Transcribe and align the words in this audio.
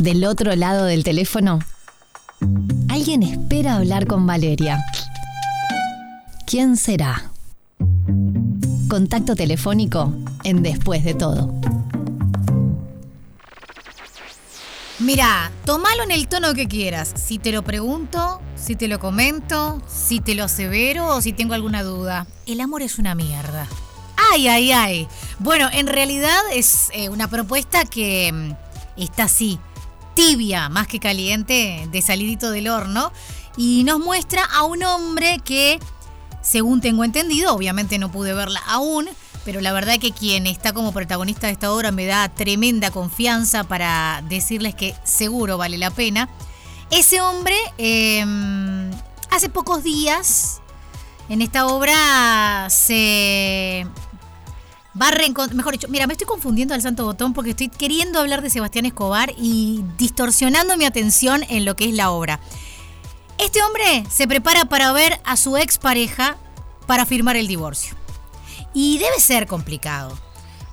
Del 0.00 0.24
otro 0.24 0.54
lado 0.56 0.86
del 0.86 1.04
teléfono, 1.04 1.60
alguien 2.88 3.22
espera 3.22 3.76
hablar 3.76 4.06
con 4.06 4.26
Valeria. 4.26 4.84
¿Quién 6.46 6.76
será? 6.76 7.30
Contacto 8.88 9.36
telefónico 9.36 10.12
en 10.42 10.62
Después 10.62 11.04
de 11.04 11.14
todo. 11.14 11.54
Mira, 14.98 15.50
tomalo 15.64 16.02
en 16.02 16.10
el 16.10 16.28
tono 16.28 16.54
que 16.54 16.66
quieras. 16.66 17.12
Si 17.14 17.38
te 17.38 17.52
lo 17.52 17.62
pregunto, 17.62 18.40
si 18.56 18.76
te 18.76 18.88
lo 18.88 18.98
comento, 18.98 19.80
si 19.86 20.20
te 20.20 20.34
lo 20.34 20.44
asevero 20.44 21.06
o 21.08 21.20
si 21.20 21.32
tengo 21.32 21.54
alguna 21.54 21.82
duda. 21.82 22.26
El 22.46 22.60
amor 22.60 22.82
es 22.82 22.98
una 22.98 23.14
mierda. 23.14 23.68
Ay, 24.32 24.48
ay, 24.48 24.72
ay. 24.72 25.08
Bueno, 25.38 25.68
en 25.72 25.86
realidad 25.86 26.40
es 26.52 26.90
eh, 26.92 27.08
una 27.08 27.28
propuesta 27.28 27.84
que 27.84 28.32
mm, 28.32 29.02
está 29.02 29.24
así, 29.24 29.58
tibia, 30.14 30.68
más 30.68 30.86
que 30.86 31.00
caliente, 31.00 31.88
de 31.90 32.02
salidito 32.02 32.50
del 32.50 32.68
horno. 32.68 33.12
Y 33.56 33.84
nos 33.84 34.00
muestra 34.00 34.44
a 34.44 34.64
un 34.64 34.82
hombre 34.82 35.38
que, 35.44 35.78
según 36.42 36.80
tengo 36.80 37.04
entendido, 37.04 37.54
obviamente 37.54 37.98
no 37.98 38.10
pude 38.10 38.34
verla 38.34 38.60
aún, 38.66 39.08
pero 39.44 39.60
la 39.60 39.72
verdad 39.72 39.98
que 39.98 40.12
quien 40.12 40.46
está 40.46 40.72
como 40.72 40.92
protagonista 40.92 41.46
de 41.46 41.52
esta 41.52 41.72
obra 41.72 41.92
me 41.92 42.06
da 42.06 42.28
tremenda 42.28 42.90
confianza 42.90 43.64
para 43.64 44.22
decirles 44.28 44.74
que 44.74 44.94
seguro 45.04 45.58
vale 45.58 45.78
la 45.78 45.90
pena. 45.90 46.28
Ese 46.90 47.20
hombre, 47.20 47.56
em, 47.78 48.90
hace 49.30 49.48
pocos 49.48 49.82
días, 49.82 50.60
en 51.28 51.42
esta 51.42 51.66
obra 51.66 52.68
se 52.70 53.86
va 55.00 55.08
a 55.08 55.10
reencontrar, 55.10 55.56
mejor 55.56 55.72
dicho, 55.72 55.88
mira, 55.88 56.06
me 56.06 56.12
estoy 56.12 56.26
confundiendo 56.26 56.74
al 56.74 56.82
santo 56.82 57.04
botón 57.04 57.32
porque 57.32 57.50
estoy 57.50 57.68
queriendo 57.68 58.20
hablar 58.20 58.42
de 58.42 58.50
Sebastián 58.50 58.86
Escobar 58.86 59.32
y 59.36 59.84
distorsionando 59.98 60.76
mi 60.76 60.84
atención 60.84 61.44
en 61.48 61.64
lo 61.64 61.76
que 61.76 61.86
es 61.86 61.94
la 61.94 62.10
obra. 62.10 62.40
Este 63.38 63.62
hombre 63.62 64.04
se 64.10 64.28
prepara 64.28 64.66
para 64.66 64.92
ver 64.92 65.20
a 65.24 65.36
su 65.36 65.56
expareja 65.56 66.36
para 66.86 67.06
firmar 67.06 67.36
el 67.36 67.48
divorcio. 67.48 67.94
Y 68.72 68.98
debe 68.98 69.20
ser 69.20 69.46
complicado 69.46 70.18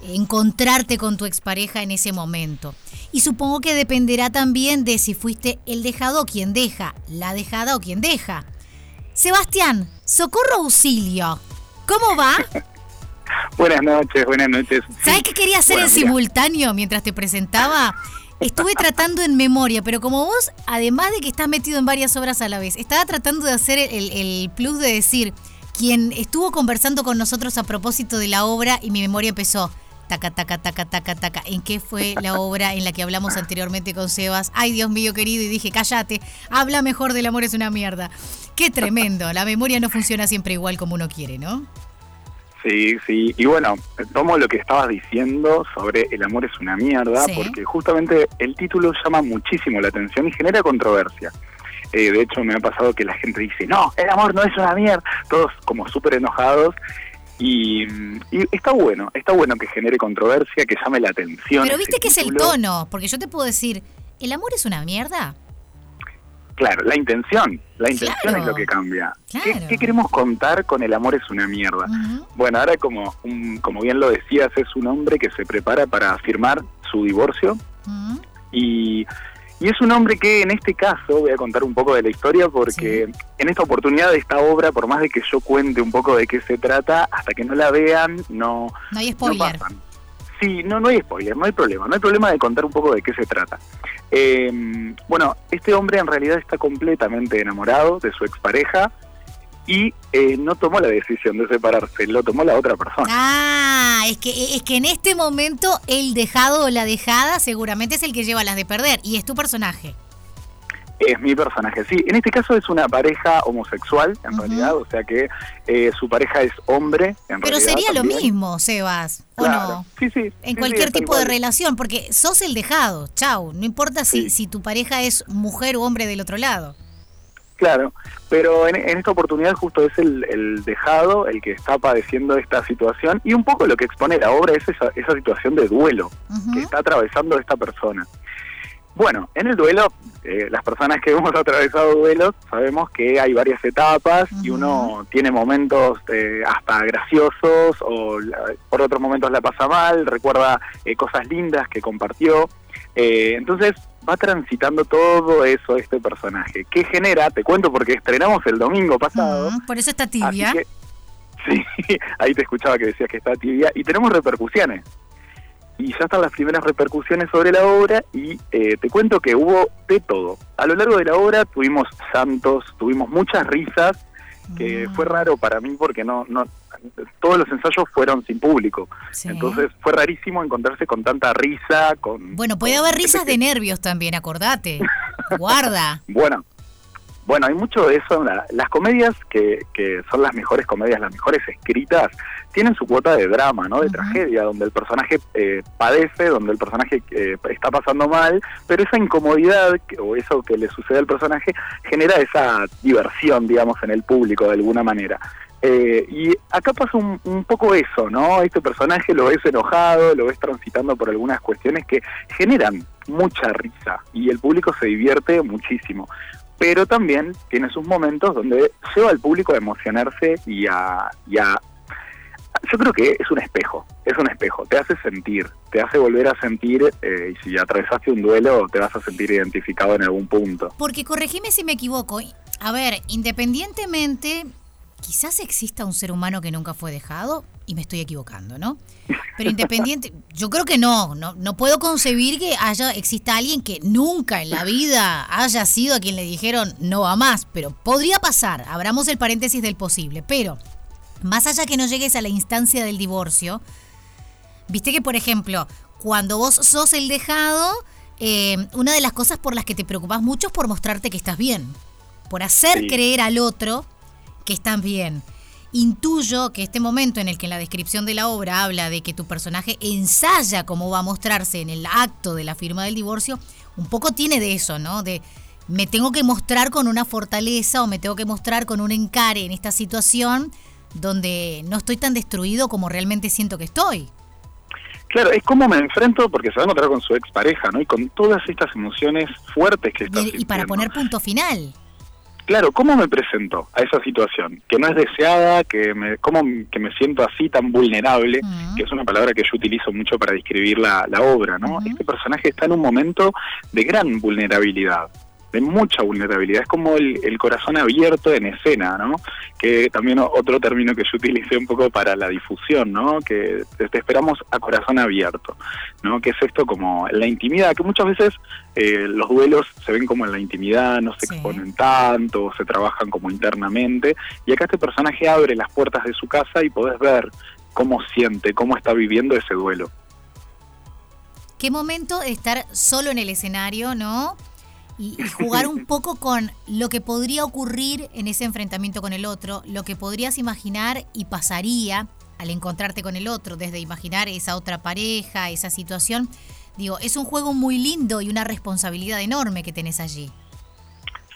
encontrarte 0.04 0.98
con 0.98 1.18
tu 1.18 1.26
expareja 1.26 1.82
en 1.82 1.92
ese 1.92 2.12
momento. 2.12 2.74
Y 3.12 3.22
supongo 3.22 3.60
que 3.60 3.76
dependerá 3.76 4.30
también 4.30 4.84
de 4.84 4.98
si 4.98 5.14
fuiste 5.14 5.60
el 5.66 5.84
dejado 5.84 6.22
o 6.22 6.26
quien 6.26 6.54
deja, 6.54 6.96
la 7.08 7.34
dejada 7.34 7.76
o 7.76 7.80
quien 7.80 8.02
deja. 8.02 8.46
Sebastián, 9.14 9.90
socorro 10.06 10.56
auxilio. 10.58 11.40
¿Cómo 11.88 12.16
va? 12.16 12.38
buenas 13.58 13.82
noches, 13.82 14.26
buenas 14.26 14.50
noches. 14.50 14.82
¿Sabes 15.04 15.24
qué 15.24 15.34
quería 15.34 15.60
hacer 15.60 15.80
en 15.80 15.90
simultáneo 15.90 16.74
mientras 16.74 17.04
te 17.04 17.14
presentaba? 17.14 17.96
Estuve 18.40 18.74
tratando 18.74 19.22
en 19.22 19.38
memoria, 19.38 19.84
pero 19.84 20.02
como 20.02 20.26
vos, 20.26 20.52
además 20.66 21.12
de 21.12 21.20
que 21.22 21.28
estás 21.28 21.48
metido 21.48 21.78
en 21.78 21.86
varias 21.86 22.16
obras 22.16 22.42
a 22.42 22.50
la 22.50 22.58
vez, 22.58 22.76
estaba 22.76 23.06
tratando 23.06 23.46
de 23.46 23.54
hacer 23.54 23.78
el, 23.78 24.12
el 24.12 24.50
plus 24.56 24.80
de 24.80 24.94
decir, 24.94 25.34
quien 25.78 26.12
estuvo 26.12 26.52
conversando 26.52 27.04
con 27.04 27.18
nosotros 27.18 27.58
a 27.58 27.64
propósito 27.64 28.18
de 28.18 28.28
la 28.28 28.46
obra 28.46 28.80
y 28.82 28.90
mi 28.92 29.02
memoria 29.02 29.30
empezó. 29.30 29.72
Taca, 30.08 30.30
taca, 30.32 30.58
taca, 30.58 30.86
taca, 30.86 31.16
taca. 31.16 31.42
¿En 31.46 31.62
qué 31.62 31.80
fue 31.80 32.16
la 32.22 32.34
obra 32.40 32.74
en 32.74 32.84
la 32.84 32.92
que 32.92 33.04
hablamos 33.04 33.38
anteriormente 33.38 33.94
con 33.94 34.10
Sebas? 34.10 34.52
Ay, 34.54 34.72
Dios 34.74 34.90
mío 34.90 35.14
querido, 35.14 35.44
y 35.44 35.48
dije, 35.48 35.72
cállate, 35.72 36.20
habla 36.50 36.82
mejor 36.82 37.14
del 37.14 37.28
amor 37.28 37.44
es 37.44 37.54
una 37.54 37.70
mierda. 37.70 38.10
Qué 38.56 38.72
tremendo, 38.72 39.32
la 39.32 39.46
memoria 39.46 39.80
no 39.80 39.90
funciona 39.90 40.28
siempre 40.28 40.54
igual 40.54 40.78
como 40.78 40.96
uno 40.96 41.08
quiere, 41.08 41.38
¿no? 41.38 41.66
Sí, 42.64 42.96
sí, 43.08 43.34
y 43.38 43.46
bueno, 43.46 43.76
tomo 44.14 44.38
lo 44.38 44.48
que 44.48 44.58
estabas 44.58 44.88
diciendo 44.90 45.66
sobre 45.74 46.06
el 46.12 46.22
amor 46.24 46.46
es 46.46 46.52
una 46.60 46.76
mierda, 46.76 47.26
porque 47.36 47.64
justamente 47.64 48.28
el 48.38 48.56
título 48.56 48.92
llama 49.04 49.24
muchísimo 49.24 49.82
la 49.82 49.88
atención 49.88 50.28
y 50.28 50.32
genera 50.32 50.62
controversia. 50.62 51.32
Eh, 51.94 52.12
de 52.12 52.22
hecho, 52.22 52.44
me 52.44 52.54
ha 52.54 52.60
pasado 52.60 52.94
que 52.94 53.04
la 53.04 53.14
gente 53.16 53.42
dice, 53.42 53.66
no, 53.66 53.92
el 53.98 54.10
amor 54.10 54.36
no 54.36 54.44
es 54.44 54.56
una 54.56 54.76
mierda, 54.76 55.04
todos 55.30 55.52
como 55.66 55.88
súper 55.88 56.16
enojados. 56.16 56.76
Y, 57.40 57.88
está 58.52 58.72
bueno, 58.72 59.10
está 59.16 59.34
bueno 59.34 59.56
que 59.56 59.66
genere 59.66 59.98
controversia, 59.98 60.64
que 60.64 60.76
llame 60.76 61.00
la 61.00 61.10
atención. 61.10 61.64
Pero 61.64 61.78
viste 61.80 62.00
que 62.00 62.10
es 62.10 62.18
el 62.20 62.36
tono, 62.36 62.88
porque 62.92 63.08
yo 63.08 63.18
te 63.18 63.28
puedo 63.28 63.46
decir, 63.46 63.82
¿el 64.20 64.32
amor 64.32 64.52
es 64.54 64.68
una 64.68 64.86
mierda? 64.86 65.34
Claro, 66.56 66.84
la 66.84 66.96
intención, 66.96 67.60
la 67.78 67.92
intención 67.92 68.36
es 68.36 68.46
lo 68.46 68.54
que 68.54 68.66
cambia. 68.66 69.14
¿Qué, 69.32 69.78
queremos 69.78 70.10
contar 70.12 70.66
con 70.66 70.84
el 70.84 70.94
amor 70.94 71.16
es 71.16 71.30
una 71.30 71.48
mierda? 71.48 71.86
Bueno, 72.36 72.60
ahora 72.60 72.78
como, 72.78 73.16
como 73.62 73.82
bien 73.82 74.00
lo 74.00 74.10
decías, 74.10 74.50
es 74.56 74.76
un 74.76 74.88
hombre 74.88 75.18
que 75.18 75.30
se 75.32 75.46
prepara 75.46 75.88
para 75.88 76.18
firmar 76.20 76.62
su 76.92 77.06
divorcio. 77.06 77.58
Y 78.52 79.06
y 79.62 79.70
es 79.70 79.80
un 79.80 79.92
hombre 79.92 80.18
que 80.18 80.42
en 80.42 80.50
este 80.50 80.74
caso, 80.74 81.20
voy 81.20 81.30
a 81.30 81.36
contar 81.36 81.64
un 81.64 81.76
poco 81.76 81.94
de 81.94 82.02
la 82.02 82.10
historia 82.10 82.50
porque 82.50 83.08
en 83.38 83.50
esta 83.50 83.62
oportunidad 83.62 84.10
de 84.10 84.18
esta 84.18 84.40
obra, 84.40 84.72
por 84.72 84.88
más 84.88 85.02
de 85.02 85.10
que 85.10 85.22
yo 85.32 85.40
cuente 85.40 85.82
un 85.82 85.92
poco 85.92 86.16
de 86.16 86.26
qué 86.26 86.42
se 86.42 86.58
trata, 86.58 87.08
hasta 87.12 87.32
que 87.34 87.44
no 87.44 87.54
la 87.54 87.70
vean, 87.70 88.18
no... 88.28 88.74
No 88.92 89.00
hay 89.00 89.12
spoiler. 89.12 89.60
Sí, 90.42 90.64
no, 90.64 90.80
no 90.80 90.90
hay 90.90 91.00
spoiler, 91.00 91.38
no 91.38 91.46
hay 91.46 91.52
problema, 91.52 91.88
no 91.88 91.94
hay 91.94 92.00
problema 92.00 92.32
de 92.32 92.40
contar 92.40 92.66
un 92.66 92.72
poco 92.72 92.94
de 92.94 93.02
qué 93.02 93.14
se 93.14 93.26
trata. 93.26 93.60
Eh, 94.10 94.94
bueno, 95.08 95.36
este 95.52 95.74
hombre 95.74 96.00
en 96.00 96.08
realidad 96.08 96.38
está 96.38 96.58
completamente 96.58 97.40
enamorado 97.40 98.00
de 98.00 98.12
su 98.12 98.26
expareja, 98.26 98.92
y 99.68 99.94
eh, 100.12 100.38
no 100.38 100.56
tomó 100.56 100.80
la 100.80 100.88
decisión 100.88 101.38
de 101.38 101.48
separarse, 101.48 102.08
lo 102.08 102.24
tomó 102.24 102.44
la 102.44 102.56
otra 102.56 102.76
persona. 102.76 103.08
Ah, 103.10 104.04
es 104.08 104.18
que, 104.18 104.56
es 104.56 104.64
que 104.64 104.78
en 104.78 104.86
este 104.86 105.16
momento 105.16 105.80
el 105.88 106.14
dejado 106.14 106.66
o 106.66 106.70
la 106.70 106.86
dejada 106.86 107.40
seguramente 107.40 107.96
es 107.96 108.04
el 108.04 108.14
que 108.14 108.24
lleva 108.24 108.44
las 108.44 108.56
de 108.56 108.66
perder 108.66 109.00
y 109.04 109.18
es 109.18 109.26
tu 109.26 109.36
personaje. 109.36 109.96
Es 111.08 111.20
mi 111.20 111.36
personaje, 111.36 111.84
sí. 111.86 112.04
En 112.08 112.16
este 112.16 112.30
caso 112.32 112.56
es 112.56 112.70
una 112.70 112.88
pareja 112.88 113.40
homosexual, 113.42 114.18
en 114.24 114.38
realidad, 114.38 114.76
o 114.76 114.86
sea 114.86 115.04
que 115.04 115.30
eh, 115.68 115.92
su 116.00 116.08
pareja 116.08 116.42
es 116.42 116.52
hombre. 116.66 117.16
En 117.30 117.42
Pero 117.42 117.60
sería 117.60 117.92
lo 117.94 118.04
mismo, 118.04 118.60
Sebas, 118.60 119.24
¿o 119.36 119.48
no? 119.48 119.86
Sí, 120.00 120.10
sí. 120.12 120.32
En 120.44 120.56
cualquier 120.56 120.92
tipo 120.92 121.16
de 121.16 121.26
relación, 121.26 121.76
porque 121.76 122.12
sos 122.14 122.42
el 122.42 122.54
dejado, 122.54 123.08
chau. 123.16 123.54
No 123.54 123.66
importa 123.66 124.06
si, 124.06 124.30
si 124.30 124.48
tu 124.48 124.62
pareja 124.62 125.02
es 125.02 125.28
mujer 125.28 125.76
o 125.78 125.82
hombre 125.82 126.06
del 126.06 126.22
otro 126.22 126.38
lado. 126.38 126.76
Claro, 127.62 127.94
pero 128.28 128.68
en, 128.68 128.76
esta 128.76 129.12
oportunidad 129.12 129.54
justo 129.54 129.86
es 129.86 129.96
el, 130.00 130.64
dejado 130.66 131.28
el 131.28 131.40
que 131.44 131.52
está 131.52 131.78
padeciendo 131.78 132.36
esta 132.36 132.66
situación 132.66 133.22
y 133.24 133.36
un 133.36 133.44
poco 133.44 133.68
lo 133.68 133.78
que 133.78 133.86
expone 133.86 134.18
la 134.18 134.32
obra 134.32 134.56
es 134.56 134.68
esa, 134.68 134.92
esa 134.96 135.14
situación 135.14 135.54
de 135.54 135.68
duelo 135.68 136.10
que 136.56 136.62
está 136.62 136.80
atravesando 136.80 137.38
esta 137.38 137.56
persona. 137.56 138.08
Bueno, 138.96 139.30
en 139.36 139.48
el 139.48 139.56
duelo, 139.56 139.92
eh, 140.24 140.48
las 140.50 140.64
personas 140.64 141.02
que 141.02 141.12
hemos 141.18 141.34
atravesado 141.34 141.96
duelos 141.96 142.36
sabemos 142.50 142.90
que 142.92 143.20
hay 143.20 143.34
varias 143.34 143.64
etapas 143.64 144.30
y 144.44 144.50
uno 144.50 145.06
tiene 145.10 145.32
momentos 145.32 146.00
eh, 146.12 146.42
hasta 146.46 146.84
graciosos 146.86 147.78
o 147.82 148.20
por 148.70 148.82
otros 148.82 149.02
momentos 149.02 149.32
la 149.32 149.42
pasa 149.42 149.68
mal, 149.68 150.06
recuerda 150.06 150.60
eh, 150.86 150.96
cosas 150.96 151.28
lindas 151.28 151.68
que 151.68 151.82
compartió. 151.82 152.50
entonces 152.94 153.74
va 154.08 154.18
transitando 154.18 154.84
todo 154.84 155.46
eso 155.46 155.78
este 155.78 156.00
personaje. 156.00 156.66
¿Qué 156.70 156.84
genera? 156.84 157.30
Te 157.30 157.44
cuento 157.44 157.72
porque 157.72 157.94
estrenamos 157.94 158.46
el 158.48 158.58
domingo 158.58 159.00
pasado. 159.00 159.52
por 159.66 159.78
eso 159.78 159.92
está 159.92 160.08
tibia. 160.08 160.54
sí, 161.48 161.64
ahí 162.20 162.34
te 162.34 162.42
escuchaba 162.42 162.78
que 162.78 162.88
decías 162.88 163.10
que 163.10 163.18
está 163.18 163.34
tibia. 163.36 163.72
Y 163.76 163.84
tenemos 163.84 164.12
repercusiones. 164.12 164.84
Y 165.82 165.92
ya 165.92 166.06
están 166.06 166.22
las 166.22 166.32
primeras 166.32 166.64
repercusiones 166.64 167.30
sobre 167.32 167.52
la 167.52 167.66
obra 167.66 168.04
y 168.14 168.40
eh, 168.52 168.78
te 168.78 168.90
cuento 168.90 169.20
que 169.20 169.36
hubo 169.36 169.70
de 169.88 170.00
todo. 170.00 170.38
A 170.58 170.68
lo 170.68 170.76
largo 170.76 170.98
de 170.98 171.06
la 171.06 171.16
obra 171.16 171.46
tuvimos 171.46 171.88
santos, 172.14 172.64
tuvimos 172.78 173.10
muchas 173.10 173.48
risas, 173.48 174.06
que 174.56 174.88
mm. 174.88 174.94
fue 174.94 175.06
raro 175.06 175.38
para 175.38 175.60
mí 175.60 175.76
porque 175.78 176.04
no, 176.04 176.26
no 176.30 176.46
todos 177.20 177.38
los 177.38 177.48
ensayos 177.50 177.86
fueron 177.94 178.26
sin 178.26 178.40
público. 178.40 178.88
Entonces 179.24 179.72
fue 179.82 179.94
rarísimo 179.94 180.44
encontrarse 180.44 180.86
con 180.88 181.04
tanta 181.04 181.34
risa, 181.34 181.96
con... 182.00 182.36
Bueno, 182.36 182.58
puede 182.58 182.78
haber 182.78 182.96
risas 182.96 183.26
de 183.26 183.38
nervios 183.38 183.80
también, 183.82 184.16
acordate. 184.16 184.80
Guarda. 185.38 186.02
Bueno, 186.12 186.44
bueno, 187.32 187.48
hay 187.48 187.54
mucho 187.54 187.88
de 187.88 187.96
eso. 187.96 188.26
las 188.26 188.68
comedias 188.68 189.16
que, 189.30 189.60
que 189.74 190.02
son 190.12 190.22
las 190.22 190.34
mejores 190.34 190.66
comedias, 190.66 191.00
las 191.00 191.14
mejores 191.14 191.40
escritas, 191.48 192.12
tienen 192.52 192.76
su 192.76 192.86
cuota 192.86 193.16
de 193.16 193.26
drama, 193.26 193.70
¿no? 193.70 193.80
De 193.80 193.90
tragedia, 193.90 194.44
donde 194.44 194.66
el 194.66 194.72
personaje 194.72 195.18
eh, 195.34 195.64
padece, 195.78 196.26
donde 196.26 196.52
el 196.52 196.58
personaje 196.58 197.02
eh, 197.12 197.38
está 197.50 197.72
pasando 197.72 198.10
mal, 198.10 198.42
pero 198.68 198.84
esa 198.84 198.98
incomodidad 198.98 199.72
o 199.98 200.18
eso 200.18 200.42
que 200.42 200.58
le 200.58 200.68
sucede 200.68 200.98
al 200.98 201.06
personaje 201.06 201.54
genera 201.90 202.16
esa 202.16 202.66
diversión, 202.84 203.48
digamos, 203.48 203.82
en 203.82 203.92
el 203.92 204.04
público 204.04 204.48
de 204.48 204.56
alguna 204.56 204.84
manera. 204.84 205.18
Eh, 205.62 206.06
y 206.10 206.36
acá 206.50 206.74
pasa 206.74 206.98
un, 206.98 207.46
poco 207.46 207.74
eso, 207.74 208.10
¿no? 208.10 208.42
Este 208.42 208.60
personaje 208.60 209.14
lo 209.14 209.28
ves 209.28 209.40
enojado, 209.46 210.16
lo 210.16 210.26
ves 210.26 210.38
transitando 210.38 210.98
por 210.98 211.10
algunas 211.10 211.40
cuestiones 211.40 211.86
que 211.86 212.02
generan 212.36 212.86
mucha 213.08 213.54
risa 213.54 214.00
y 214.12 214.30
el 214.30 214.40
público 214.40 214.76
se 214.78 214.88
divierte 214.88 215.42
muchísimo. 215.42 216.10
Pero 216.62 216.86
también 216.86 217.34
tiene 217.50 217.72
sus 217.72 217.84
momentos 217.88 218.36
donde 218.36 218.72
lleva 218.96 219.10
al 219.10 219.20
público 219.20 219.52
a 219.52 219.58
emocionarse 219.58 220.36
y 220.46 220.68
a, 220.68 221.10
yo 221.28 222.78
creo 222.78 222.94
que 222.94 223.18
es 223.18 223.32
un 223.32 223.40
espejo, 223.40 223.84
es 224.06 224.16
un 224.16 224.30
espejo, 224.30 224.68
te 224.68 224.78
hace 224.78 224.96
sentir, 224.98 225.50
te 225.72 225.82
hace 225.82 225.98
volver 225.98 226.28
a 226.28 226.40
sentir, 226.40 226.84
eh, 227.02 227.34
y 227.34 227.44
si 227.44 227.58
atravesaste 227.58 228.12
un 228.12 228.22
duelo, 228.22 228.68
te 228.72 228.78
vas 228.78 228.96
a 228.96 229.02
sentir 229.02 229.32
identificado 229.32 229.96
en 229.96 230.04
algún 230.04 230.28
punto. 230.28 230.72
Porque 230.78 231.04
corregime 231.04 231.50
si 231.50 231.64
me 231.64 231.72
equivoco, 231.72 232.20
a 232.60 232.72
ver, 232.72 233.02
independientemente, 233.08 234.46
quizás 235.02 235.40
exista 235.40 235.84
un 235.84 235.94
ser 235.94 236.12
humano 236.12 236.42
que 236.42 236.52
nunca 236.52 236.76
fue 236.76 236.92
dejado, 236.92 237.44
y 237.72 237.76
me 237.76 237.82
estoy 237.82 238.02
equivocando, 238.02 238.58
¿no? 238.58 238.78
Pero 239.38 239.50
independiente, 239.50 240.12
yo 240.34 240.50
creo 240.50 240.66
que 240.66 240.78
no, 240.78 241.16
no, 241.16 241.34
no 241.36 241.56
puedo 241.56 241.80
concebir 241.80 242.38
que 242.38 242.54
haya, 242.60 242.92
exista 242.92 243.38
alguien 243.38 243.62
que 243.62 243.80
nunca 243.82 244.42
en 244.42 244.50
la 244.50 244.66
vida 244.66 245.26
haya 245.30 245.66
sido 245.66 245.96
a 245.96 246.02
quien 246.02 246.18
le 246.18 246.24
dijeron 246.24 246.76
no 246.80 247.02
va 247.02 247.16
más, 247.16 247.48
pero 247.54 247.72
podría 247.72 248.20
pasar, 248.20 248.66
abramos 248.68 249.08
el 249.08 249.18
paréntesis 249.18 249.62
del 249.62 249.76
posible, 249.76 250.22
pero 250.22 250.58
más 251.24 251.48
allá 251.48 251.66
que 251.66 251.78
no 251.78 251.86
llegues 251.86 252.18
a 252.18 252.22
la 252.22 252.28
instancia 252.28 252.84
del 252.84 252.98
divorcio, 252.98 253.62
viste 254.68 254.92
que, 254.92 255.02
por 255.02 255.16
ejemplo, 255.16 255.66
cuando 256.00 256.38
vos 256.38 256.56
sos 256.56 256.92
el 256.92 257.08
dejado, 257.08 257.72
eh, 258.20 258.68
una 258.74 258.92
de 258.92 259.00
las 259.00 259.14
cosas 259.14 259.38
por 259.38 259.56
las 259.56 259.64
que 259.64 259.76
te 259.76 259.86
preocupas 259.86 260.22
mucho 260.22 260.48
es 260.48 260.54
por 260.54 260.68
mostrarte 260.68 261.10
que 261.10 261.16
estás 261.16 261.38
bien, 261.38 261.74
por 262.30 262.44
hacer 262.44 262.88
creer 262.88 263.22
al 263.22 263.38
otro 263.38 263.86
que 264.44 264.52
estás 264.52 264.82
bien. 264.82 265.24
Intuyo 265.74 266.52
que 266.52 266.64
este 266.64 266.80
momento 266.80 267.20
en 267.22 267.30
el 267.30 267.38
que 267.38 267.46
en 267.46 267.52
la 267.52 267.58
descripción 267.58 268.06
de 268.06 268.14
la 268.14 268.28
obra 268.28 268.64
habla 268.64 268.90
de 268.90 269.02
que 269.02 269.14
tu 269.14 269.26
personaje 269.26 269.78
ensaya 269.80 270.66
cómo 270.66 270.90
va 270.90 271.00
a 271.00 271.04
mostrarse 271.04 271.62
en 271.62 271.70
el 271.70 271.86
acto 271.86 272.36
de 272.36 272.44
la 272.44 272.56
firma 272.56 272.84
del 272.84 272.96
divorcio, 272.96 273.40
un 273.78 273.86
poco 273.86 274.12
tiene 274.12 274.40
de 274.40 274.54
eso, 274.54 274.80
¿no? 274.80 275.02
De 275.02 275.22
me 275.68 275.88
tengo 275.88 276.12
que 276.12 276.24
mostrar 276.24 276.70
con 276.70 276.88
una 276.88 277.06
fortaleza 277.06 277.82
o 277.82 277.88
me 277.88 278.00
tengo 278.00 278.16
que 278.16 278.26
mostrar 278.26 278.66
con 278.66 278.82
un 278.82 278.92
encare 278.92 279.46
en 279.46 279.52
esta 279.52 279.72
situación 279.72 280.52
donde 280.94 281.64
no 281.70 281.78
estoy 281.78 281.96
tan 281.96 282.14
destruido 282.14 282.68
como 282.68 282.90
realmente 282.90 283.30
siento 283.30 283.58
que 283.58 283.64
estoy. 283.64 284.10
Claro, 285.08 285.32
es 285.32 285.44
como 285.44 285.68
me 285.68 285.78
enfrento 285.78 286.30
porque 286.30 286.50
se 286.50 286.56
va 286.56 286.62
a 286.62 286.66
encontrar 286.66 286.90
con 286.90 287.02
su 287.02 287.16
expareja, 287.16 287.70
¿no? 287.72 287.82
Y 287.82 287.86
con 287.86 288.10
todas 288.10 288.42
estas 288.48 288.74
emociones 288.76 289.30
fuertes 289.54 289.94
que 289.94 290.06
está 290.06 290.22
Y, 290.22 290.46
para 290.46 290.66
poner 290.66 290.90
punto 290.90 291.20
final. 291.20 291.74
Claro, 292.46 292.72
¿cómo 292.72 292.96
me 292.96 293.08
presento 293.08 293.68
a 293.74 293.82
esa 293.82 294.02
situación? 294.04 294.62
Que 294.68 294.78
no 294.78 294.88
es 294.88 294.96
deseada, 294.96 295.64
que 295.64 295.94
me, 295.94 296.18
cómo 296.18 296.42
que 296.72 296.80
me 296.80 296.92
siento 296.94 297.24
así 297.24 297.50
tan 297.50 297.72
vulnerable, 297.72 298.42
que 298.76 298.84
es 298.84 298.92
una 298.92 299.04
palabra 299.04 299.34
que 299.34 299.44
yo 299.44 299.50
utilizo 299.54 299.92
mucho 299.92 300.18
para 300.18 300.34
describir 300.34 300.78
la, 300.80 301.06
obra, 301.22 301.58
¿no? 301.60 301.80
Este 301.86 302.04
personaje 302.04 302.50
está 302.50 302.66
en 302.66 302.74
un 302.74 302.82
momento 302.82 303.32
de 303.72 303.84
gran 303.84 304.20
vulnerabilidad 304.20 305.08
de 305.52 305.62
mucha 305.62 306.02
vulnerabilidad. 306.04 306.64
Es 306.64 306.68
como 306.68 306.96
el, 306.96 307.38
corazón 307.38 307.78
abierto 307.78 308.34
en 308.34 308.48
escena, 308.48 308.98
¿no? 308.98 309.16
Que 309.58 309.90
también 309.90 310.20
otro 310.20 310.60
término 310.60 310.96
que 310.96 311.04
yo 311.04 311.18
utilicé 311.18 311.58
un 311.58 311.66
poco 311.66 311.90
para 311.90 312.16
la 312.16 312.30
difusión, 312.30 312.92
¿no? 312.92 313.20
Que 313.20 313.64
te 313.78 313.98
esperamos 313.98 314.40
a 314.52 314.60
corazón 314.60 315.00
abierto, 315.00 315.58
¿no? 316.04 316.22
Que 316.22 316.32
es 316.32 316.36
esto 316.42 316.66
como 316.66 317.08
la 317.10 317.26
intimidad, 317.26 317.74
que 317.76 317.84
muchas 317.84 318.06
veces 318.08 318.34
eh, 318.76 319.06
los 319.08 319.30
duelos 319.30 319.68
se 319.86 319.92
ven 319.92 320.06
como 320.06 320.26
en 320.26 320.32
la 320.32 320.40
intimidad, 320.40 321.02
no 321.02 321.14
se 321.18 321.26
exponen 321.26 321.74
tanto, 321.74 322.52
se 322.58 322.66
trabajan 322.66 323.10
como 323.10 323.30
internamente. 323.30 324.16
Y 324.46 324.54
acá 324.54 324.66
este 324.66 324.78
personaje 324.78 325.28
abre 325.28 325.56
las 325.56 325.72
puertas 325.72 326.04
de 326.04 326.14
su 326.14 326.28
casa 326.28 326.64
y 326.64 326.70
podés 326.70 327.00
ver 327.00 327.30
cómo 327.74 328.00
siente, 328.14 328.54
cómo 328.54 328.78
está 328.78 328.94
viviendo 328.94 329.36
ese 329.36 329.54
duelo. 329.54 329.90
Qué 331.58 331.70
momento 331.70 332.22
estar 332.24 332.66
solo 332.72 333.12
en 333.12 333.20
el 333.20 333.30
escenario, 333.30 333.94
¿no? 333.94 334.36
Y, 335.02 335.18
jugar 335.30 335.68
un 335.68 335.86
poco 335.88 336.16
con 336.16 336.52
lo 336.68 336.90
que 336.90 337.02
podría 337.02 337.44
ocurrir 337.44 338.10
en 338.14 338.28
ese 338.28 338.46
enfrentamiento 338.46 339.02
con 339.02 339.14
el 339.14 339.26
otro, 339.26 339.64
lo 339.66 339.84
que 339.84 339.96
podrías 339.96 340.38
imaginar 340.38 341.06
y 341.14 341.26
pasaría 341.26 342.08
al 342.38 342.50
encontrarte 342.50 343.02
con 343.02 343.16
el 343.16 343.28
otro, 343.28 343.56
desde 343.56 343.80
imaginar 343.80 344.28
esa 344.30 344.56
otra 344.56 344.82
pareja, 344.82 345.50
esa 345.50 345.70
situación. 345.70 346.30
Digo, 346.78 347.00
es 347.00 347.18
un 347.18 347.26
juego 347.26 347.54
muy 347.54 347.78
lindo 347.78 348.22
y 348.22 348.30
una 348.30 348.44
responsabilidad 348.44 349.22
enorme 349.22 349.64
que 349.64 349.74
tenés 349.74 350.00
allí. 350.00 350.32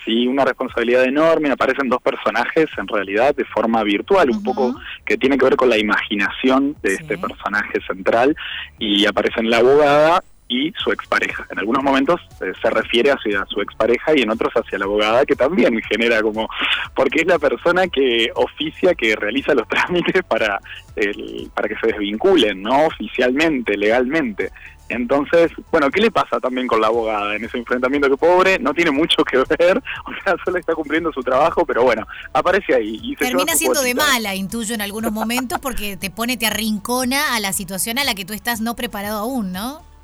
Sí, 0.04 0.28
una 0.28 0.46
responsabilidad 0.46 1.04
enorme. 1.04 1.50
Aparecen 1.50 1.90
dos 1.90 2.02
personajes 2.02 2.68
en 2.78 2.88
realidad 2.88 3.36
de 3.36 3.46
forma 3.46 3.84
virtual, 3.84 4.30
un 4.30 4.44
poco 4.44 4.76
que 5.04 5.18
tiene 5.18 5.38
que 5.38 5.46
ver 5.46 5.56
con 5.56 5.70
la 5.70 5.80
imaginación 5.80 6.76
de 6.84 6.94
este 6.94 7.18
personaje 7.18 7.82
central. 7.88 8.36
Y 8.78 9.08
aparecen 9.08 9.50
la 9.50 9.58
abogada 9.58 10.24
y 10.48 10.72
su 10.78 10.92
expareja. 10.92 11.46
En 11.50 11.60
algunos 11.60 11.84
momentos 11.84 12.22
eh, 12.42 12.52
se 12.62 12.70
refiere 12.70 13.12
hacia 13.12 13.46
su 13.48 13.62
expareja 13.62 14.16
y 14.16 14.22
en 14.22 14.30
otros 14.30 14.54
hacia 14.54 14.78
la 14.78 14.86
abogada, 14.86 15.26
que 15.26 15.36
también 15.36 15.82
genera 15.90 16.22
como, 16.22 16.48
porque 16.94 17.22
es 17.22 17.28
la 17.28 17.40
persona 17.40 17.88
que 17.88 18.30
oficia, 18.36 18.94
que 18.94 19.16
realiza 19.16 19.54
los 19.54 19.68
trámites 19.70 20.24
para, 20.24 20.60
el, 20.96 21.50
para 21.54 21.68
que 21.68 21.78
se 21.78 21.88
desvinculen, 21.88 22.62
¿no? 22.62 22.86
Oficialmente, 22.86 23.78
legalmente. 23.78 24.52
Entonces, 24.88 25.52
bueno, 25.72 25.90
¿qué 25.90 26.00
le 26.00 26.12
pasa 26.12 26.40
también 26.40 26.68
con 26.68 26.80
la 26.80 26.88
abogada 26.88 27.36
en 27.36 27.44
ese 27.44 27.58
enfrentamiento 27.58 28.08
que 28.08 28.18
pobre 28.18 28.60
no 28.60 28.72
tiene 28.72 28.92
mucho 28.92 29.24
que 29.24 29.38
ver, 29.38 29.78
o 30.06 30.24
sea, 30.24 30.36
solo 30.44 30.60
está 30.60 30.76
cumpliendo 30.76 31.12
su 31.12 31.22
trabajo, 31.22 31.66
pero 31.66 31.84
bueno, 31.84 32.06
aparece 32.34 32.76
ahí. 32.76 33.00
Y 33.02 33.16
Termina 33.16 33.56
siendo 33.56 33.82
de 33.82 33.96
mala, 33.96 34.36
intuyo 34.36 34.76
en 34.76 34.82
algunos 34.82 35.12
momentos, 35.12 35.60
porque 35.60 35.98
te 35.98 36.12
pone, 36.12 36.38
te 36.38 36.46
arrincona 36.46 37.36
a 37.36 37.40
la 37.40 37.52
situación 37.52 37.98
a 37.98 38.04
la 38.04 38.14
que 38.14 38.26
tú 38.26 38.34
estás 38.34 38.62
no 38.62 38.76
preparado 38.76 39.18
aún, 39.18 39.52
¿no? 39.52 39.95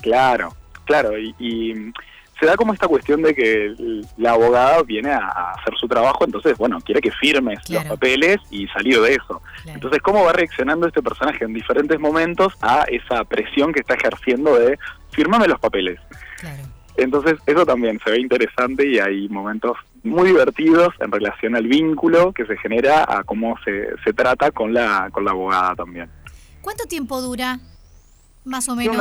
Claro, 0.00 0.54
claro, 0.84 1.18
y, 1.18 1.92
se 2.38 2.46
da 2.46 2.56
como 2.56 2.72
esta 2.72 2.88
cuestión 2.88 3.20
de 3.20 3.34
que 3.34 3.74
la 4.16 4.30
abogada 4.30 4.82
viene 4.82 5.10
a, 5.10 5.52
hacer 5.58 5.74
su 5.78 5.86
trabajo, 5.86 6.24
entonces, 6.24 6.56
bueno, 6.56 6.80
quiere 6.80 7.02
que 7.02 7.10
firmes 7.10 7.58
los 7.68 7.84
papeles 7.84 8.38
y 8.50 8.66
salir 8.68 8.98
de 8.98 9.12
eso. 9.12 9.42
Entonces, 9.66 10.00
¿cómo 10.00 10.24
va 10.24 10.32
reaccionando 10.32 10.86
este 10.86 11.02
personaje 11.02 11.44
en 11.44 11.52
diferentes 11.52 12.00
momentos 12.00 12.54
a 12.62 12.84
esa 12.84 13.24
presión 13.24 13.74
que 13.74 13.80
está 13.80 13.92
ejerciendo 13.92 14.58
de 14.58 14.78
firmame 15.10 15.48
los 15.48 15.60
papeles? 15.60 16.00
Entonces, 16.96 17.38
eso 17.46 17.66
también 17.66 18.00
se 18.02 18.10
ve 18.10 18.20
interesante 18.20 18.88
y 18.88 18.98
hay 18.98 19.28
momentos 19.28 19.76
muy 20.02 20.28
divertidos 20.28 20.94
en 21.00 21.12
relación 21.12 21.56
al 21.56 21.66
vínculo 21.66 22.32
que 22.32 22.46
se 22.46 22.56
genera 22.56 23.04
a 23.06 23.22
cómo 23.22 23.56
se, 23.64 23.88
se 24.02 24.14
trata 24.14 24.50
con 24.50 24.72
la, 24.72 25.10
con 25.12 25.26
la 25.26 25.32
abogada 25.32 25.74
también. 25.74 26.10
¿Cuánto 26.62 26.84
tiempo 26.84 27.20
dura? 27.20 27.58
Más 28.44 28.68
o 28.68 28.76
menos. 28.76 28.96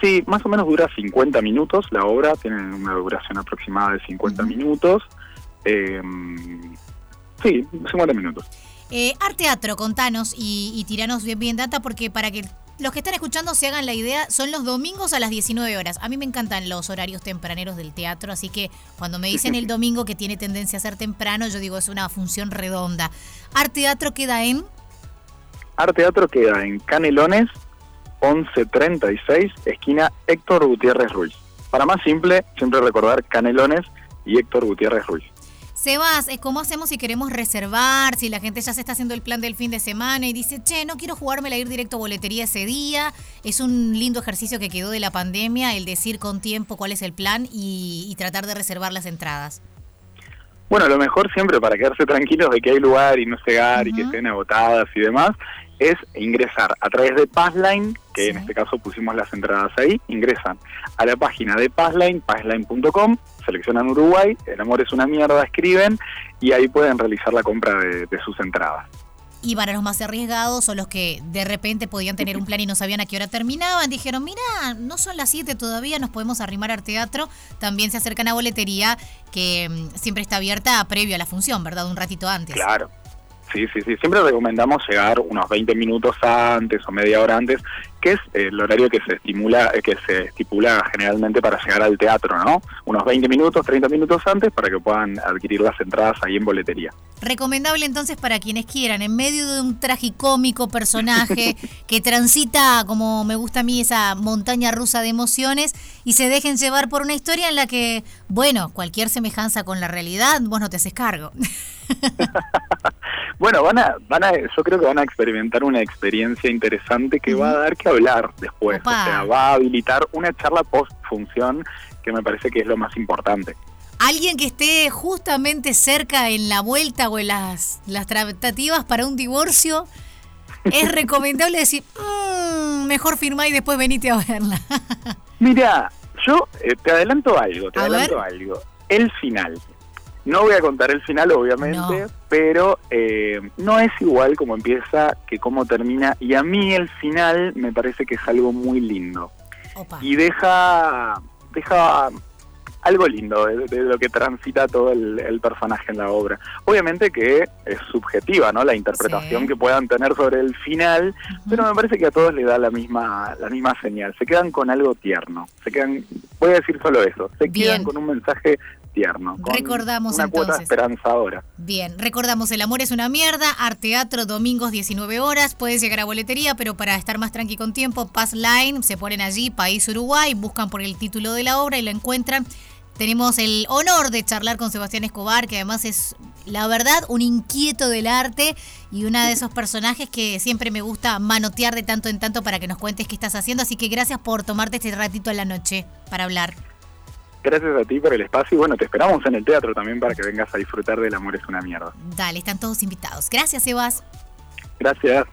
Sí, 0.00 0.22
más 0.26 0.44
o 0.44 0.48
menos 0.48 0.66
dura 0.66 0.88
50 0.94 1.40
minutos 1.42 1.86
la 1.90 2.04
obra, 2.04 2.34
tiene 2.36 2.74
una 2.74 2.94
duración 2.94 3.38
aproximada 3.38 3.92
de 3.92 4.00
50 4.06 4.42
minutos. 4.44 5.02
Eh, 5.64 6.02
sí, 7.42 7.66
50 7.70 8.12
minutos. 8.12 8.46
Eh, 8.90 9.14
Arteatro, 9.20 9.76
contanos 9.76 10.34
y, 10.36 10.72
y, 10.74 10.84
tiranos 10.84 11.24
bien, 11.24 11.38
bien 11.38 11.56
data, 11.56 11.80
porque 11.80 12.10
para 12.10 12.30
que 12.30 12.44
los 12.78 12.92
que 12.92 12.98
están 12.98 13.14
escuchando 13.14 13.54
se 13.54 13.68
hagan 13.68 13.86
la 13.86 13.94
idea, 13.94 14.28
son 14.30 14.50
los 14.50 14.64
domingos 14.64 15.12
a 15.12 15.20
las 15.20 15.30
19 15.30 15.76
horas. 15.76 15.98
A 16.02 16.08
mí 16.08 16.16
me 16.16 16.24
encantan 16.24 16.68
los 16.68 16.90
horarios 16.90 17.22
tempraneros 17.22 17.76
del 17.76 17.92
teatro, 17.92 18.32
así 18.32 18.48
que 18.48 18.70
cuando 18.98 19.18
me 19.18 19.28
dicen 19.28 19.54
el 19.54 19.66
domingo 19.66 20.04
que 20.04 20.14
tiene 20.14 20.36
tendencia 20.36 20.78
a 20.78 20.80
ser 20.80 20.96
temprano, 20.96 21.46
yo 21.46 21.60
digo 21.60 21.78
es 21.78 21.88
una 21.88 22.08
función 22.08 22.50
redonda. 22.50 23.10
Arteatro 23.54 24.12
queda 24.12 24.44
en... 24.44 24.64
Arteatro 25.76 26.28
queda 26.28 26.64
en 26.64 26.80
Canelones, 26.80 27.48
1136, 28.32 29.52
esquina 29.66 30.12
Héctor 30.26 30.66
Gutiérrez 30.66 31.12
Ruiz. 31.12 31.34
Para 31.70 31.86
más 31.86 32.02
simple, 32.02 32.44
siempre 32.56 32.80
recordar 32.80 33.24
Canelones 33.24 33.84
y 34.24 34.38
Héctor 34.38 34.64
Gutiérrez 34.64 35.06
Ruiz. 35.06 35.24
Sebas, 35.84 36.28
eh, 36.28 36.38
¿cómo 36.38 36.60
hacemos 36.60 36.88
si 36.88 36.96
queremos 36.96 37.30
reservar? 37.30 38.16
Si 38.16 38.30
la 38.30 38.40
gente 38.40 38.62
ya 38.62 38.72
se 38.72 38.80
está 38.80 38.92
haciendo 38.92 39.12
el 39.12 39.20
plan 39.20 39.42
del 39.42 39.54
fin 39.54 39.70
de 39.70 39.80
semana 39.80 40.26
y 40.26 40.32
dice, 40.32 40.62
che, 40.62 40.86
no 40.86 40.96
quiero 40.96 41.14
jugármela 41.14 41.58
ir 41.58 41.68
directo 41.68 41.96
a 41.96 41.98
boletería 41.98 42.44
ese 42.44 42.64
día. 42.64 43.12
Es 43.42 43.60
un 43.60 43.92
lindo 43.92 44.18
ejercicio 44.18 44.58
que 44.58 44.70
quedó 44.70 44.88
de 44.88 44.98
la 44.98 45.10
pandemia, 45.10 45.76
el 45.76 45.84
decir 45.84 46.18
con 46.18 46.40
tiempo 46.40 46.78
cuál 46.78 46.92
es 46.92 47.02
el 47.02 47.12
plan 47.12 47.46
y, 47.52 48.14
tratar 48.16 48.46
de 48.46 48.54
reservar 48.54 48.94
las 48.94 49.04
entradas. 49.04 49.60
Bueno, 50.68 50.88
lo 50.88 50.98
mejor 50.98 51.32
siempre 51.32 51.60
para 51.60 51.76
quedarse 51.76 52.06
tranquilos 52.06 52.50
de 52.50 52.60
que 52.60 52.70
hay 52.70 52.80
lugar 52.80 53.18
y 53.18 53.26
no 53.26 53.36
cegar 53.44 53.86
y 53.86 53.92
que 53.92 54.02
estén 54.02 54.26
agotadas 54.26 54.86
y 54.94 55.00
demás, 55.00 55.30
es 55.78 55.96
ingresar 56.14 56.74
a 56.80 56.88
través 56.88 57.14
de 57.16 57.26
Passline, 57.26 57.96
que 58.14 58.30
en 58.30 58.38
este 58.38 58.54
caso 58.54 58.78
pusimos 58.78 59.14
las 59.14 59.32
entradas 59.32 59.72
ahí, 59.76 60.00
ingresan 60.08 60.58
a 60.96 61.06
la 61.06 61.16
página 61.16 61.56
de 61.56 61.68
Passline, 61.68 62.20
passline.com, 62.20 63.16
seleccionan 63.44 63.88
Uruguay, 63.88 64.36
El 64.46 64.60
amor 64.60 64.80
es 64.80 64.92
una 64.92 65.06
mierda, 65.06 65.42
escriben 65.42 65.98
y 66.40 66.52
ahí 66.52 66.68
pueden 66.68 66.98
realizar 66.98 67.32
la 67.32 67.42
compra 67.42 67.74
de, 67.78 68.18
sus 68.24 68.38
entradas. 68.40 68.86
Y 69.44 69.56
para 69.56 69.72
los 69.72 69.82
más 69.82 70.00
arriesgados 70.00 70.68
o 70.68 70.74
los 70.74 70.88
que 70.88 71.20
de 71.26 71.44
repente 71.44 71.86
podían 71.86 72.16
tener 72.16 72.36
un 72.36 72.46
plan 72.46 72.60
y 72.60 72.66
no 72.66 72.74
sabían 72.74 73.00
a 73.00 73.06
qué 73.06 73.16
hora 73.16 73.26
terminaban, 73.26 73.90
dijeron, 73.90 74.24
mira, 74.24 74.40
no 74.78 74.96
son 74.96 75.16
las 75.16 75.30
7 75.30 75.54
todavía, 75.54 75.98
nos 75.98 76.10
podemos 76.10 76.40
arrimar 76.40 76.70
al 76.70 76.82
teatro, 76.82 77.28
también 77.58 77.90
se 77.90 77.98
acercan 77.98 78.28
a 78.28 78.34
boletería 78.34 78.96
que 79.32 79.68
mm, 79.68 79.96
siempre 79.96 80.22
está 80.22 80.36
abierta 80.36 80.82
previo 80.88 81.14
a 81.14 81.18
la 81.18 81.26
función, 81.26 81.62
¿verdad? 81.62 81.88
Un 81.90 81.96
ratito 81.96 82.28
antes. 82.28 82.54
Claro, 82.54 82.90
Sí, 83.52 83.68
sí, 83.72 83.80
sí. 83.82 83.96
Siempre 83.98 84.20
recomendamos 84.20 84.82
llegar 84.88 85.20
unos 85.20 85.48
20 85.48 85.76
minutos 85.76 86.16
antes 86.22 86.82
o 86.88 86.90
media 86.90 87.20
hora 87.20 87.36
antes, 87.36 87.62
que 88.04 88.12
es 88.12 88.20
el 88.34 88.60
horario 88.60 88.90
que 88.90 89.00
se 89.00 89.14
estimula, 89.14 89.70
eh, 89.72 89.80
que 89.80 89.96
se 90.06 90.24
estipula 90.24 90.84
generalmente 90.92 91.40
para 91.40 91.58
llegar 91.64 91.80
al 91.80 91.96
teatro, 91.96 92.38
¿no? 92.44 92.60
Unos 92.84 93.02
20 93.02 93.30
minutos, 93.30 93.64
30 93.64 93.88
minutos 93.88 94.20
antes 94.26 94.52
para 94.52 94.68
que 94.68 94.78
puedan 94.78 95.18
adquirir 95.20 95.62
las 95.62 95.80
entradas 95.80 96.18
ahí 96.22 96.36
en 96.36 96.44
boletería. 96.44 96.90
Recomendable 97.22 97.86
entonces 97.86 98.18
para 98.18 98.38
quienes 98.40 98.66
quieran, 98.66 99.00
en 99.00 99.16
medio 99.16 99.50
de 99.50 99.62
un 99.62 99.80
tragicómico 99.80 100.68
personaje 100.68 101.56
que 101.86 102.02
transita, 102.02 102.84
como 102.86 103.24
me 103.24 103.36
gusta 103.36 103.60
a 103.60 103.62
mí, 103.62 103.80
esa 103.80 104.14
montaña 104.16 104.70
rusa 104.70 105.00
de 105.00 105.08
emociones 105.08 105.72
y 106.04 106.12
se 106.12 106.28
dejen 106.28 106.58
llevar 106.58 106.90
por 106.90 107.00
una 107.00 107.14
historia 107.14 107.48
en 107.48 107.56
la 107.56 107.66
que, 107.66 108.04
bueno, 108.28 108.68
cualquier 108.74 109.08
semejanza 109.08 109.64
con 109.64 109.80
la 109.80 109.88
realidad, 109.88 110.42
vos 110.42 110.60
no 110.60 110.68
te 110.68 110.76
haces 110.76 110.92
cargo. 110.92 111.32
bueno, 113.38 113.62
van 113.62 113.78
a, 113.78 113.96
van 114.08 114.24
a, 114.24 114.32
yo 114.32 114.62
creo 114.62 114.78
que 114.78 114.86
van 114.86 114.98
a 114.98 115.02
experimentar 115.02 115.64
una 115.64 115.80
experiencia 115.80 116.50
interesante 116.50 117.20
que 117.20 117.34
va 117.34 117.50
a 117.50 117.58
dar 117.58 117.76
que 117.76 117.88
hablar 117.94 118.30
después. 118.40 118.80
O 118.84 118.90
sea, 118.90 119.24
va 119.24 119.48
a 119.48 119.54
habilitar 119.54 120.06
una 120.12 120.32
charla 120.32 120.62
post 120.62 120.92
función 121.08 121.64
que 122.02 122.12
me 122.12 122.22
parece 122.22 122.50
que 122.50 122.60
es 122.60 122.66
lo 122.66 122.76
más 122.76 122.96
importante. 122.96 123.56
Alguien 123.98 124.36
que 124.36 124.46
esté 124.46 124.90
justamente 124.90 125.72
cerca 125.72 126.28
en 126.28 126.48
la 126.48 126.60
vuelta 126.60 127.08
o 127.08 127.18
en 127.18 127.28
las, 127.28 127.80
las 127.86 128.06
tratativas 128.06 128.84
para 128.84 129.06
un 129.06 129.16
divorcio, 129.16 129.86
es 130.64 130.90
recomendable 130.92 131.58
decir, 131.58 131.84
mmm, 131.98 132.86
mejor 132.86 133.16
firmá 133.16 133.48
y 133.48 133.52
después 133.52 133.78
venite 133.78 134.10
a 134.10 134.16
verla. 134.16 134.60
Mira, 135.38 135.90
yo 136.26 136.48
eh, 136.60 136.74
te 136.82 136.90
adelanto 136.90 137.38
algo, 137.38 137.70
te 137.70 137.80
adelanto 137.80 138.20
algo. 138.20 138.60
El 138.88 139.10
final. 139.12 139.58
No 140.24 140.42
voy 140.42 140.54
a 140.54 140.60
contar 140.60 140.90
el 140.90 141.02
final, 141.02 141.32
obviamente, 141.32 142.06
pero 142.28 142.78
eh, 142.90 143.40
no 143.58 143.78
es 143.78 143.90
igual 144.00 144.36
como 144.36 144.54
empieza 144.54 145.16
que 145.26 145.38
cómo 145.38 145.66
termina. 145.66 146.16
Y 146.18 146.34
a 146.34 146.42
mí 146.42 146.74
el 146.74 146.88
final 146.88 147.52
me 147.54 147.72
parece 147.72 148.06
que 148.06 148.14
es 148.14 148.20
algo 148.26 148.52
muy 148.52 148.80
lindo. 148.80 149.30
Y 150.00 150.16
deja, 150.16 151.20
deja 151.52 152.10
algo 152.84 153.08
lindo 153.08 153.46
de, 153.46 153.82
lo 153.82 153.98
que 153.98 154.08
transita 154.08 154.68
todo 154.68 154.92
el, 154.92 155.40
personaje 155.40 155.90
en 155.90 155.98
la 155.98 156.10
obra. 156.10 156.38
Obviamente 156.64 157.10
que 157.10 157.44
es 157.64 157.78
subjetiva, 157.90 158.52
¿no? 158.52 158.62
La 158.62 158.74
interpretación 158.74 159.46
que 159.46 159.56
puedan 159.56 159.88
tener 159.88 160.14
sobre 160.14 160.40
el 160.40 160.54
final, 160.56 161.14
pero 161.48 161.64
me 161.64 161.74
parece 161.74 161.98
que 161.98 162.06
a 162.06 162.10
todos 162.10 162.32
le 162.34 162.44
da 162.44 162.58
la 162.58 162.70
misma 162.70 163.34
la 163.40 163.48
misma 163.48 163.74
señal. 163.80 164.14
Se 164.18 164.26
quedan 164.26 164.50
con 164.50 164.70
algo 164.70 164.94
tierno. 164.94 165.46
Se 165.64 165.72
quedan, 165.72 166.04
voy 166.38 166.50
a 166.50 166.54
decir 166.54 166.78
solo 166.82 167.02
eso. 167.02 167.30
Se 167.38 167.50
quedan 167.50 167.84
con 167.84 167.96
un 167.96 168.06
mensaje 168.06 168.58
tierno. 168.94 169.36
recordamos 169.44 170.14
una 170.14 170.24
entonces. 170.24 170.46
cuota 170.46 170.62
esperanzadora. 170.62 171.44
Bien, 171.58 171.98
recordamos 171.98 172.50
El 172.50 172.62
amor 172.62 172.80
es 172.80 172.90
una 172.90 173.08
mierda, 173.08 173.50
Arteatro, 173.50 174.24
domingos 174.24 174.70
19 174.70 175.20
horas, 175.20 175.54
puedes 175.54 175.80
llegar 175.80 176.00
a 176.00 176.04
boletería, 176.04 176.54
pero 176.54 176.76
para 176.76 176.96
estar 176.96 177.18
más 177.18 177.32
tranqui 177.32 177.56
con 177.56 177.72
tiempo, 177.72 178.06
Pass 178.08 178.32
Line, 178.32 178.82
se 178.82 178.96
ponen 178.96 179.20
allí, 179.20 179.50
País 179.50 179.86
Uruguay, 179.88 180.34
buscan 180.34 180.70
por 180.70 180.80
el 180.80 180.96
título 180.96 181.32
de 181.34 181.42
la 181.42 181.60
obra 181.60 181.78
y 181.78 181.82
lo 181.82 181.90
encuentran. 181.90 182.46
Tenemos 182.96 183.38
el 183.38 183.66
honor 183.68 184.10
de 184.10 184.22
charlar 184.22 184.56
con 184.56 184.70
Sebastián 184.70 185.02
Escobar, 185.02 185.48
que 185.48 185.56
además 185.56 185.84
es, 185.84 186.14
la 186.46 186.68
verdad, 186.68 187.04
un 187.08 187.22
inquieto 187.22 187.88
del 187.88 188.06
arte 188.06 188.54
y 188.92 189.04
uno 189.04 189.20
de 189.20 189.32
esos 189.32 189.50
personajes 189.50 190.08
que 190.08 190.38
siempre 190.38 190.70
me 190.70 190.80
gusta 190.80 191.18
manotear 191.18 191.74
de 191.74 191.82
tanto 191.82 192.08
en 192.08 192.20
tanto 192.20 192.42
para 192.42 192.60
que 192.60 192.68
nos 192.68 192.78
cuentes 192.78 193.08
qué 193.08 193.16
estás 193.16 193.34
haciendo. 193.34 193.64
Así 193.64 193.74
que 193.74 193.88
gracias 193.88 194.20
por 194.20 194.44
tomarte 194.44 194.76
este 194.76 194.94
ratito 194.94 195.30
en 195.30 195.38
la 195.38 195.44
noche 195.44 195.86
para 196.08 196.22
hablar. 196.22 196.54
Gracias 197.44 197.76
a 197.78 197.84
ti 197.84 198.00
por 198.00 198.14
el 198.14 198.22
espacio 198.22 198.56
y 198.56 198.58
bueno, 198.58 198.74
te 198.74 198.86
esperamos 198.86 199.24
en 199.26 199.34
el 199.34 199.44
teatro 199.44 199.74
también 199.74 200.00
para 200.00 200.14
que 200.14 200.22
vengas 200.22 200.52
a 200.54 200.56
disfrutar 200.56 200.98
del 200.98 201.14
amor 201.14 201.36
es 201.36 201.46
una 201.46 201.60
mierda. 201.60 201.92
Dale, 202.16 202.38
están 202.38 202.58
todos 202.58 202.82
invitados. 202.82 203.28
Gracias, 203.28 203.62
Sebas. 203.62 204.02
Gracias. 204.80 205.26